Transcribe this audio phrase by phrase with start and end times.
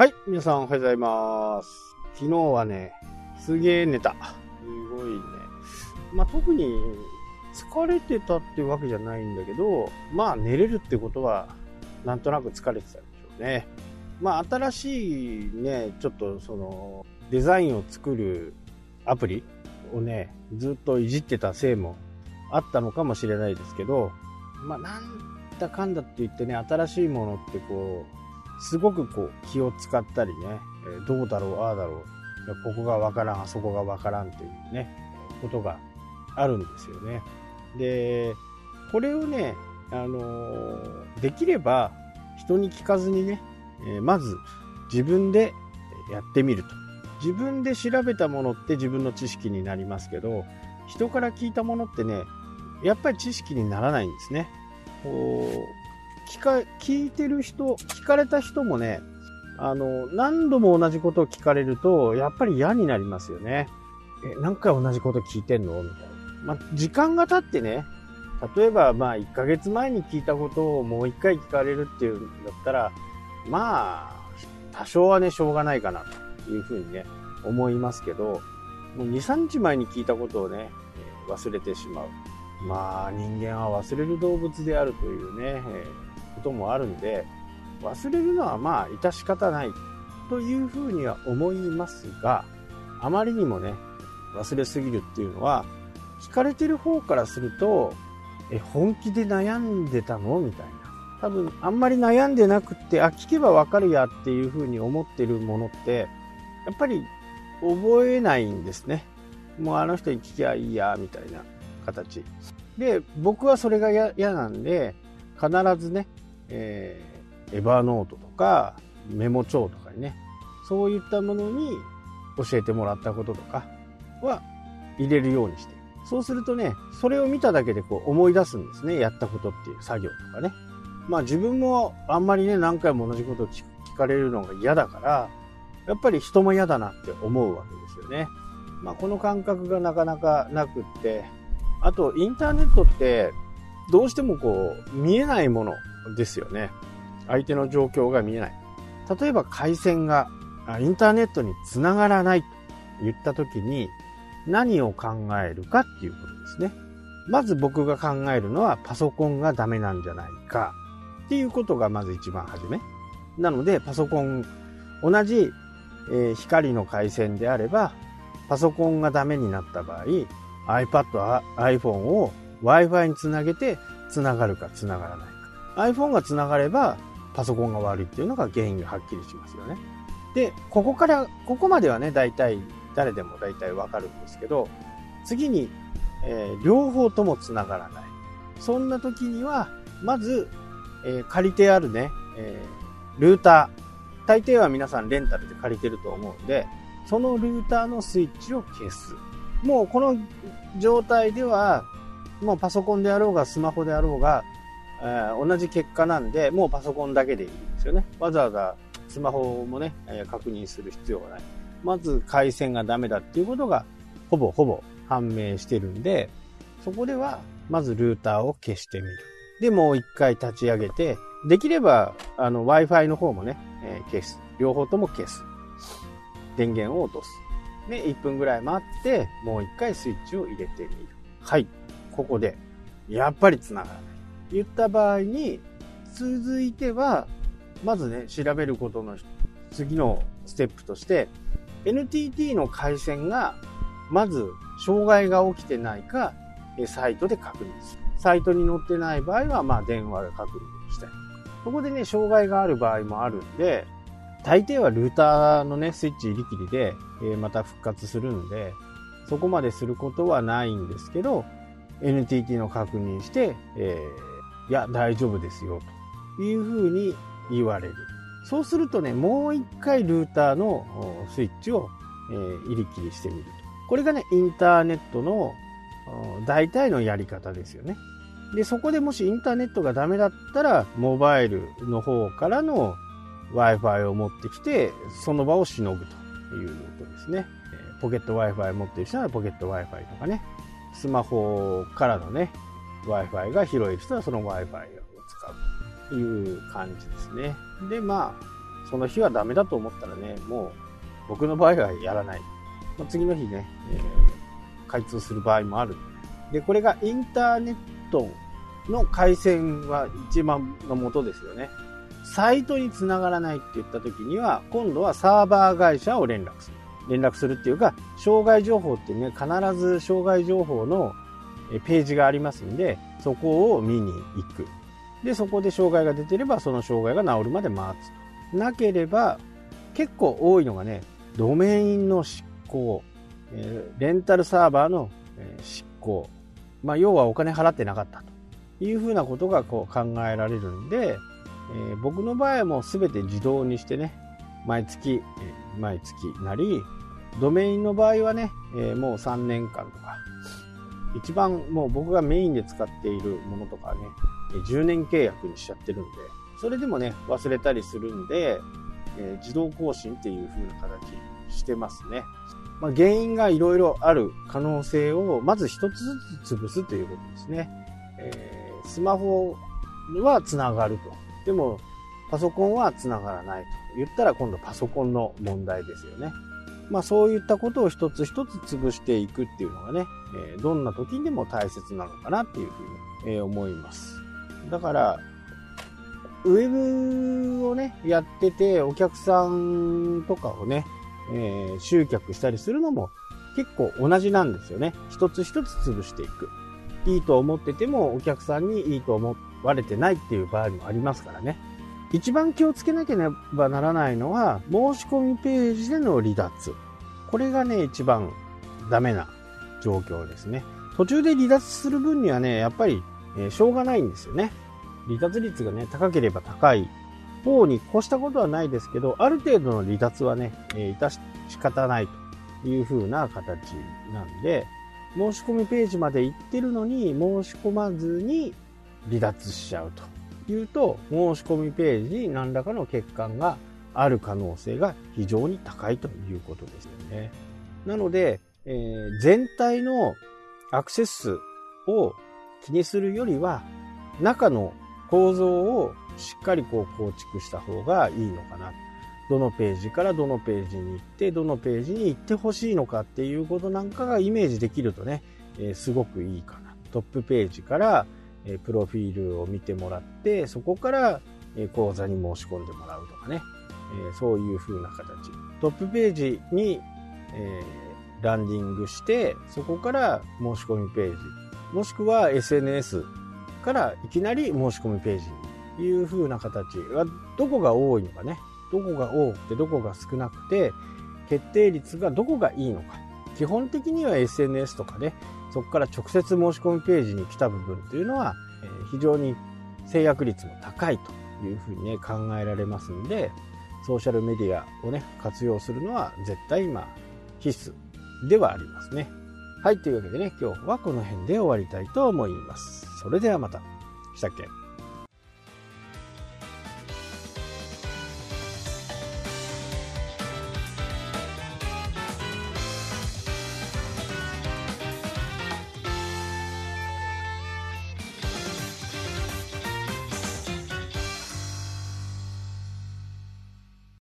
[0.00, 1.94] はい、皆さんおはようございます。
[2.14, 2.94] 昨日はね、
[3.38, 4.16] すげえ寝た。
[4.62, 5.20] すごいね。
[6.14, 6.72] まあ、特に
[7.52, 11.48] 疲れてたってわけじゃないんだけど、まあ寝れるってことは、
[12.06, 13.66] なんとなく疲れてたんでしょうね。
[14.22, 18.54] まあ新しいね、ちょっとその、デザインを作る
[19.04, 19.44] アプリ
[19.92, 21.96] をね、ずっといじってたせいも
[22.50, 24.12] あったのかもしれないですけど、
[24.64, 25.02] まあなん
[25.58, 28.20] だかんだって言ってね、新しいものってこう、
[28.60, 30.60] すごくこう気を使ったりね、
[31.02, 32.04] えどうだろう、ああだろ
[32.46, 34.88] う、ここがわからん、あそこがわからんというね、
[35.40, 35.78] ことが
[36.36, 37.22] あるんですよね。
[37.78, 38.34] で、
[38.92, 39.54] これをね、
[39.92, 40.78] あの
[41.20, 41.90] できれば
[42.38, 43.42] 人に聞かずにね、
[43.86, 44.36] えまず
[44.92, 45.52] 自分で
[46.12, 46.68] やってみると。
[47.20, 50.44] 自分で調べたものって自分の知識になりますけど、
[50.86, 52.22] 人から聞いたものってね、
[52.82, 54.48] やっぱり知識にならないんですね。
[55.02, 55.79] こう
[56.30, 59.00] 聞か聞いてる人、聞かれた人もね、
[59.58, 63.68] あの、何度も同じことを聞かれると、やっぱり嫌になりますよね。
[64.24, 65.82] え、何回同じこと聞いてんの？
[65.82, 66.06] みたいな。
[66.44, 67.84] まあ、時間が経ってね、
[68.56, 72.92] 例えば、まあ、1ヶ月前に聞いたことをもう1回聞かれるっていうんだったら、
[73.48, 74.20] まあ、
[74.72, 76.04] 多少はね、しょうがないかな
[76.44, 77.04] というふうにね、
[77.44, 78.40] 思いますけど、
[78.96, 80.70] もう2、3日前に聞いたことをね、
[81.28, 82.06] 忘れてしまう。
[82.66, 85.62] まあ、人間は忘れる動物であるというね、
[86.40, 87.26] こともあるんで、
[87.82, 89.70] 忘れるのはまあ、致し方ない
[90.28, 92.44] というふうには思いますが、
[93.00, 93.74] あまりにもね、
[94.36, 95.64] 忘れすぎるっていうのは、
[96.20, 97.94] 聞かれてる方からすると、
[98.50, 100.40] え、本気で悩んでたの？
[100.40, 100.72] みたいな。
[101.20, 106.08] 多分、あんまり悩んでなくって、あ、聞けばわかるやっていうふうに思ってるものって、
[106.66, 107.02] やっぱり
[107.60, 109.04] 覚えないんですね。
[109.58, 111.42] もうあの人に聞きゃいいや、みたいな
[111.86, 112.24] 形。
[112.76, 114.94] で、僕はそれが嫌嫌なんで、
[115.40, 116.06] 必ずね、
[116.50, 117.20] えー
[117.52, 118.74] エヴァーノートとか
[119.08, 120.14] メモ帳とかにね、
[120.68, 121.72] そういったものに
[122.36, 123.64] 教えてもらったこととか
[124.22, 124.40] は
[124.98, 125.74] 入れるようにして。
[126.08, 128.98] そうするとね、それを見ただけでこう思い出すんですね。
[128.98, 130.52] やったことっていう作業とかね。
[131.08, 135.28] まあ自分もあんまりね、何回も同じことを聞聞かれるのが嫌だから、
[135.86, 138.28] やっぱり人も嫌だなって思うわけですよね。
[138.82, 141.24] まあこの感覚がなかなかなくって、
[141.82, 143.32] あとインターネットって
[143.90, 145.74] どうしてもこう見えないもの
[146.16, 146.70] ですよね。
[147.28, 148.52] 相手の状況が見えない。
[149.20, 150.28] 例えば回線が
[150.80, 152.46] インターネットにつながらないと
[153.02, 153.88] 言った時に
[154.46, 156.72] 何を考えるかっていうことですね。
[157.28, 160.74] まず僕が考えるのはパソコンがダメなんじゃないか
[161.26, 162.80] っていうことがまず一番初め。
[163.38, 164.44] なのでパソコン、
[165.02, 165.52] 同じ、
[166.12, 167.92] え光の回線であれば
[168.48, 170.04] パソコンがダメになった場合
[170.66, 172.32] iPad、iPhone を
[172.62, 173.78] Wi-Fi につなげて
[174.10, 175.28] つながるかつながらない。
[175.76, 176.96] iPhone がつながれば
[177.34, 179.76] パソコンが悪いっていうのが原因がはっきりしますよね。
[180.34, 182.58] で、ここから、ここまではね、大体、
[182.94, 184.68] 誰でも大体わかるんですけど、
[185.24, 185.68] 次に、
[186.24, 188.04] えー両方ともつながらない。
[188.60, 189.68] そんな時には、
[190.02, 190.48] まず、
[191.04, 193.80] えー借りてあるね、えールーター。
[194.26, 196.66] 大抵は皆さんレンタルで借りてると思うんで、
[197.06, 199.14] そのルーターのスイッチを消す。
[199.64, 200.16] もうこの
[200.78, 201.84] 状態では、
[202.40, 204.44] もうパソコンであろうがスマホであろうが、
[205.02, 208.04] えー同じ結果なんで、もうパソコンだけでいいんですよね。
[208.18, 208.76] わざわざ
[209.08, 211.40] スマホもね、えー確認する必要がない。
[211.82, 213.84] まず回線がダメだっていうことが、
[214.30, 216.28] ほぼほぼ判明してるんで、
[216.84, 219.18] そこでは、まずルーターを消してみる。
[219.60, 221.16] で、もう一回立ち上げて、
[221.48, 224.38] できれば、あの、Wi-Fi の方もね、えー消す。
[224.58, 225.42] 両方とも消す。
[226.56, 227.30] 電源を落とす。
[227.88, 230.88] で、1分ぐらい待って、もう一回スイッチを入れてみる。
[231.40, 231.66] はい。
[232.12, 232.56] ここで、
[233.08, 234.02] やっぱり繋がらない。
[234.52, 235.60] 言った場合に、
[236.14, 237.26] 続いては、
[237.84, 239.16] まずね、調べることの
[239.70, 241.28] 次のステップとして、
[241.84, 243.54] NTT の回線が、
[244.10, 244.50] まず、
[244.84, 246.32] 障害が起きてないか、
[246.86, 248.02] サイトで確認する。
[248.18, 251.08] サイトに載ってない場合は、まあ、電話で確認したい。
[251.64, 253.86] そこでね、障害がある場合もあるんで、
[254.44, 258.74] 大抵はルーターのね、スイッチ入り切りで、えーまた復活するんで、
[259.28, 261.44] そこまですることはないんですけど、
[262.02, 264.29] NTT の確認して、えー
[264.70, 265.80] いや、大丈夫ですよ、
[266.36, 267.14] というふうに
[267.50, 267.94] 言われる。
[268.44, 270.86] そうするとね、もう一回ルーターの
[271.34, 271.88] スイッチを、
[272.32, 272.34] え
[272.68, 273.50] 入り切りしてみると。
[273.88, 275.52] これがね、インターネットの
[276.46, 277.96] 大体のやり方ですよね。
[278.54, 282.94] で、そこでもしインターネットがダメだったら、モバイルの方からの
[283.52, 284.92] Wi-Fi を持ってきて、
[285.24, 286.04] その場をしのぐ
[286.50, 286.68] という
[286.98, 287.46] ことですね。
[288.00, 290.42] ポケット Wi-Fi 持ってる人はポケット Wi-Fi とかね、
[290.94, 292.50] スマホからのね、
[293.06, 294.66] Wi-Fi が広い人はその Wi-Fi を
[295.28, 295.54] 使う
[296.10, 297.56] という感じですね。
[297.88, 300.72] で、まあ、その日はダメだと思ったらね、もう
[301.28, 302.40] 僕の場合はやらない。
[302.98, 305.96] まあ、次の日ね、えー、開通する場合もある。
[306.52, 307.76] で、これがインターネッ
[308.10, 308.28] ト
[308.88, 311.70] の回線は一番の元ですよね。
[312.34, 316.76] サイトにつながらないって言った時には、今度はサーバー会社を連絡する。
[317.08, 321.14] 連絡するっていうか、障害情報ってね、必ず障害情報の
[321.78, 324.66] ページがありますんで、そこを見に行く。
[325.24, 327.94] で、そこで障害が出てれば、その障害が治るまで待
[328.52, 328.56] つ。
[328.56, 329.38] なければ、
[329.94, 331.02] 結構多いのがね、
[331.36, 333.02] ドメインの執行、
[333.98, 335.10] レンタルサーバーの
[335.62, 336.28] 執行。
[336.82, 338.22] まあ、要はお金払ってなかった
[338.78, 341.18] というふうなことがこう考えられるんで、
[341.72, 344.12] え、僕の場合も全て自動にしてね、
[344.66, 345.20] 毎月、
[345.78, 346.80] 毎月なり、
[347.40, 350.16] ドメインの場合はね、え、もう3年間とか、
[351.16, 354.00] 一番もう僕がメインで使っているものとかね、
[354.68, 356.08] 10年契約にしちゃってるんで、
[356.60, 358.60] それでもね、忘れたりするんで、
[359.18, 362.22] え自動更新っていう風な形してますね。
[362.80, 367.68] まあ、原因がいろいろある可能性をまず一つずつ潰すということですね。
[368.18, 369.56] えー、スマホ
[370.22, 371.12] は繋がると。
[371.44, 371.78] でも、
[372.30, 376.32] パソコンは繋がらないと言ったら今度パソコンの問題ですよね。
[376.90, 380.06] まあそういったことを一つ一つ潰していくっていうのがね、
[380.54, 384.16] え、どんな時にでも大切なのかなっていうふうに、え、思います。
[384.70, 385.18] だから、
[386.44, 390.84] ウェブをね、やっててお客さんとかをね、
[391.32, 393.10] えー、集客したりするのも
[393.56, 394.94] 結構同じなんですよね。
[395.10, 396.48] 一つ一つ潰していく。
[397.06, 401.58] いいと思っててもお客さんにいいと思われてないっていう場合もありますからね。
[402.12, 406.74] 一番気をつけなければならないのは申し込みページでの離脱。
[407.30, 408.30] これがね、一番
[408.90, 409.28] ダメな
[409.82, 410.64] 状況ですね。
[410.96, 413.02] 途中で離脱する分にはね、やっぱり、
[413.38, 414.50] えー、しょうがないんですよね。
[415.06, 416.88] 離脱率がね、高ければ高い
[417.44, 422.08] 方に越したことはないですけど、ある程度の離脱はね、えー、いたし仕方ない
[422.62, 423.72] という風な形
[424.12, 424.66] なんで、
[425.16, 428.52] 申し込みページまで行ってるのに申し込まずに
[429.08, 430.02] 離脱しちゃうと
[430.50, 433.56] いうと、申し込みページに何らかの欠陥が
[433.94, 437.30] ある可能性が非常に高いということですよね。
[437.86, 440.14] なので、えー、全体の
[440.70, 441.38] アクセス数
[441.86, 442.14] を
[442.64, 443.62] 気にするよりは、
[444.20, 444.72] 中の
[445.08, 448.72] 構造をしっかりこう構築した方がいいのかな。
[449.28, 455.22] どのページからどのページに行って、どのページに行ってほしいのかっていうことなんかがイメージできるとね、
[455.58, 456.74] えー、すごくいいかな。
[456.92, 458.06] トップページから、
[458.44, 461.20] え、プロフィールを見てもらって、そこから、
[461.56, 463.42] え、講座に申し込んでもらうとかね、
[464.10, 465.30] えそういう風な形。
[465.60, 466.80] トップページに、
[467.34, 467.62] え
[468.22, 471.16] ランディングして、そこから申し込みページ、
[471.72, 473.04] もしくは SNS
[473.64, 475.50] からいきなり申し込みページに。
[475.78, 476.76] いう風な形。
[476.92, 477.04] が
[477.36, 478.38] どこが多いのかね、
[478.72, 480.72] どこが多くてどこが少なくて、
[481.28, 482.98] 決定率がどこがいいのか。
[483.36, 485.14] 基本的には SNS とかね、
[485.52, 489.34] そこから直接申し込みページに来た部分っていうのは、え非常に
[489.86, 493.30] 制約率も高いというふうにね、考えられますんで、
[493.86, 496.86] ソーシャルメディアをね、活用するのは絶対今
[497.38, 499.08] 必須ではありますね。
[499.64, 502.86] はい、というわけでね、今日はこの辺で終わりたいと思います。
[503.02, 503.60] それではまた。
[504.16, 504.59] したっけ？